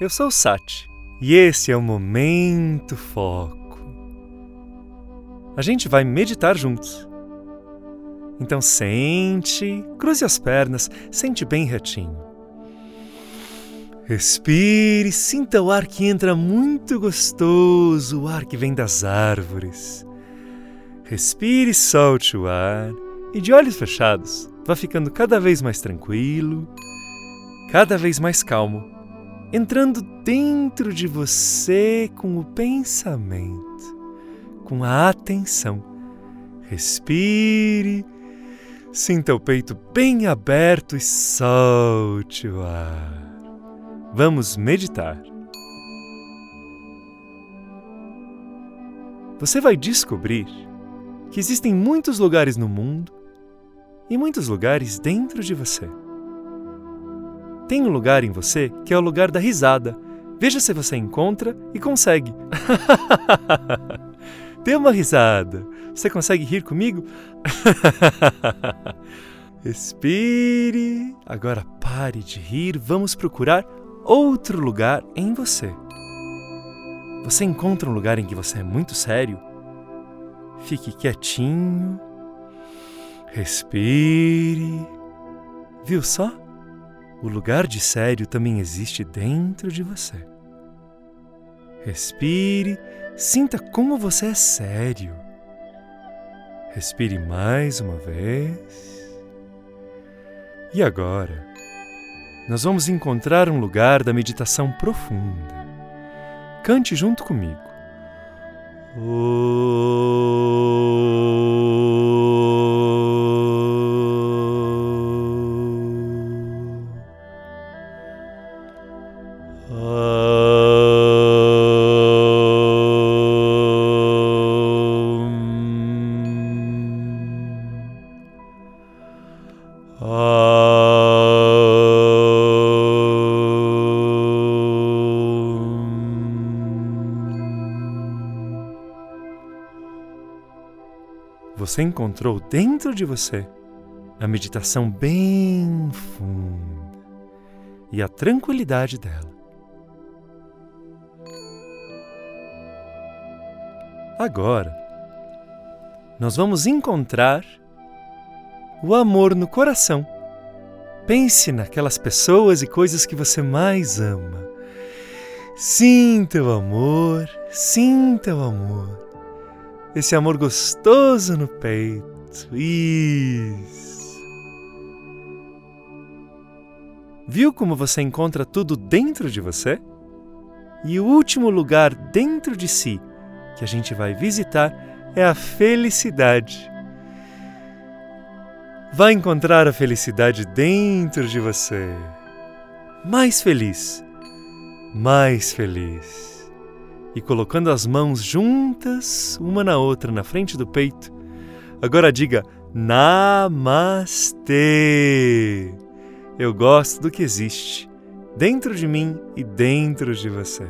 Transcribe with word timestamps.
Eu 0.00 0.08
sou 0.08 0.28
o 0.28 0.30
Sati 0.30 0.88
e 1.20 1.34
esse 1.34 1.70
é 1.70 1.76
o 1.76 1.82
Momento 1.82 2.96
Foco. 2.96 3.78
A 5.54 5.60
gente 5.60 5.90
vai 5.90 6.04
meditar 6.04 6.56
juntos. 6.56 7.06
Então 8.40 8.62
sente, 8.62 9.84
cruze 9.98 10.24
as 10.24 10.38
pernas, 10.38 10.90
sente 11.10 11.44
bem 11.44 11.66
retinho. 11.66 12.16
Respire, 14.04 15.12
sinta 15.12 15.60
o 15.60 15.70
ar 15.70 15.86
que 15.86 16.06
entra 16.06 16.34
muito 16.34 16.98
gostoso, 16.98 18.22
o 18.22 18.26
ar 18.26 18.46
que 18.46 18.56
vem 18.56 18.72
das 18.72 19.04
árvores. 19.04 20.06
Respire, 21.04 21.74
solte 21.74 22.38
o 22.38 22.48
ar 22.48 22.90
e 23.34 23.40
de 23.42 23.52
olhos 23.52 23.76
fechados, 23.76 24.48
vá 24.66 24.74
ficando 24.74 25.10
cada 25.10 25.38
vez 25.38 25.60
mais 25.60 25.78
tranquilo, 25.82 26.66
cada 27.70 27.98
vez 27.98 28.18
mais 28.18 28.42
calmo, 28.42 28.98
entrando 29.52 30.00
dentro 30.24 30.92
de 30.92 31.06
você 31.06 32.10
com 32.16 32.38
o 32.38 32.44
pensamento, 32.44 33.98
com 34.64 34.84
a 34.84 35.08
atenção. 35.08 35.82
Respire, 36.62 38.04
sinta 38.92 39.34
o 39.34 39.40
peito 39.40 39.76
bem 39.92 40.26
aberto 40.26 40.96
e 40.96 41.00
solte 41.00 42.46
o 42.46 42.62
ar. 42.62 43.30
Vamos 44.14 44.56
meditar. 44.56 45.20
Você 49.40 49.60
vai 49.60 49.76
descobrir 49.76 50.46
que 51.30 51.40
existem 51.40 51.74
muitos 51.74 52.18
lugares 52.18 52.56
no 52.56 52.68
mundo 52.68 53.12
e 54.08 54.18
muitos 54.18 54.48
lugares 54.48 54.98
dentro 54.98 55.42
de 55.42 55.54
você. 55.54 55.88
Tem 57.70 57.82
um 57.82 57.88
lugar 57.88 58.24
em 58.24 58.32
você 58.32 58.68
que 58.84 58.92
é 58.92 58.98
o 58.98 59.00
lugar 59.00 59.30
da 59.30 59.38
risada. 59.38 59.96
Veja 60.40 60.58
se 60.58 60.72
você 60.72 60.96
encontra 60.96 61.56
e 61.72 61.78
consegue. 61.78 62.34
Dê 64.64 64.74
uma 64.74 64.90
risada. 64.90 65.64
Você 65.94 66.10
consegue 66.10 66.42
rir 66.42 66.64
comigo? 66.64 67.04
Respire. 69.62 71.14
Agora 71.24 71.64
pare 71.80 72.24
de 72.24 72.40
rir. 72.40 72.76
Vamos 72.76 73.14
procurar 73.14 73.64
outro 74.04 74.58
lugar 74.58 75.04
em 75.14 75.32
você. 75.32 75.72
Você 77.22 77.44
encontra 77.44 77.88
um 77.88 77.94
lugar 77.94 78.18
em 78.18 78.26
que 78.26 78.34
você 78.34 78.58
é 78.58 78.64
muito 78.64 78.96
sério? 78.96 79.38
Fique 80.64 80.90
quietinho 80.90 82.00
Respire. 83.28 84.84
Viu 85.84 86.02
só? 86.02 86.49
O 87.22 87.28
lugar 87.28 87.66
de 87.66 87.80
sério 87.80 88.26
também 88.26 88.60
existe 88.60 89.04
dentro 89.04 89.70
de 89.70 89.82
você. 89.82 90.16
Respire, 91.84 92.78
sinta 93.16 93.58
como 93.58 93.98
você 93.98 94.26
é 94.26 94.34
sério. 94.34 95.14
Respire 96.72 97.18
mais 97.18 97.80
uma 97.80 97.96
vez. 97.96 99.10
E 100.72 100.82
agora, 100.82 101.46
nós 102.48 102.62
vamos 102.64 102.88
encontrar 102.88 103.48
um 103.48 103.60
lugar 103.60 104.02
da 104.02 104.12
meditação 104.12 104.72
profunda. 104.72 105.60
Cante 106.62 106.94
junto 106.96 107.24
comigo. 107.24 107.60
Oh. 108.96 110.30
Você 141.56 141.82
encontrou 141.82 142.40
dentro 142.40 142.94
de 142.94 143.04
você 143.04 143.46
a 144.18 144.26
meditação 144.26 144.90
bem 144.90 145.90
funda 145.92 146.98
e 147.92 148.00
a 148.00 148.08
tranquilidade 148.08 148.98
dela. 148.98 149.30
Agora, 154.18 154.74
nós 156.18 156.36
vamos 156.36 156.66
encontrar 156.66 157.44
o 158.82 158.94
amor 158.94 159.34
no 159.34 159.46
coração. 159.46 160.06
Pense 161.06 161.50
naquelas 161.52 161.98
pessoas 161.98 162.62
e 162.62 162.66
coisas 162.66 163.04
que 163.04 163.16
você 163.16 163.42
mais 163.42 164.00
ama. 164.00 164.48
Sinta 165.56 166.42
o 166.42 166.50
amor, 166.50 167.28
sinta 167.50 168.34
o 168.34 168.42
amor. 168.42 168.98
Esse 169.94 170.14
amor 170.14 170.38
gostoso 170.38 171.36
no 171.36 171.48
peito. 171.48 172.48
Isso. 172.52 173.90
Viu 177.28 177.52
como 177.52 177.76
você 177.76 178.00
encontra 178.00 178.44
tudo 178.44 178.76
dentro 178.76 179.30
de 179.30 179.40
você? 179.40 179.80
E 180.84 180.98
o 180.98 181.04
último 181.04 181.50
lugar 181.50 181.94
dentro 181.94 182.56
de 182.56 182.66
si 182.66 183.00
que 183.56 183.64
a 183.64 183.66
gente 183.66 183.92
vai 183.94 184.14
visitar 184.14 184.72
é 185.14 185.24
a 185.24 185.34
felicidade. 185.34 186.70
Vai 188.92 189.12
encontrar 189.12 189.68
a 189.68 189.72
felicidade 189.72 190.44
dentro 190.44 191.28
de 191.28 191.38
você. 191.38 191.94
Mais 193.04 193.40
feliz, 193.40 194.04
mais 194.92 195.52
feliz. 195.52 196.50
E 197.14 197.20
colocando 197.20 197.70
as 197.70 197.86
mãos 197.86 198.20
juntas, 198.20 199.38
uma 199.40 199.62
na 199.62 199.78
outra, 199.78 200.10
na 200.10 200.24
frente 200.24 200.58
do 200.58 200.66
peito, 200.66 201.12
agora 201.80 202.12
diga 202.12 202.42
Namastê. 202.74 203.62
Eu 206.36 206.52
gosto 206.52 207.00
do 207.00 207.12
que 207.12 207.22
existe 207.22 207.88
dentro 208.36 208.74
de 208.74 208.88
mim 208.88 209.16
e 209.36 209.44
dentro 209.44 210.12
de 210.14 210.28
você. 210.28 210.66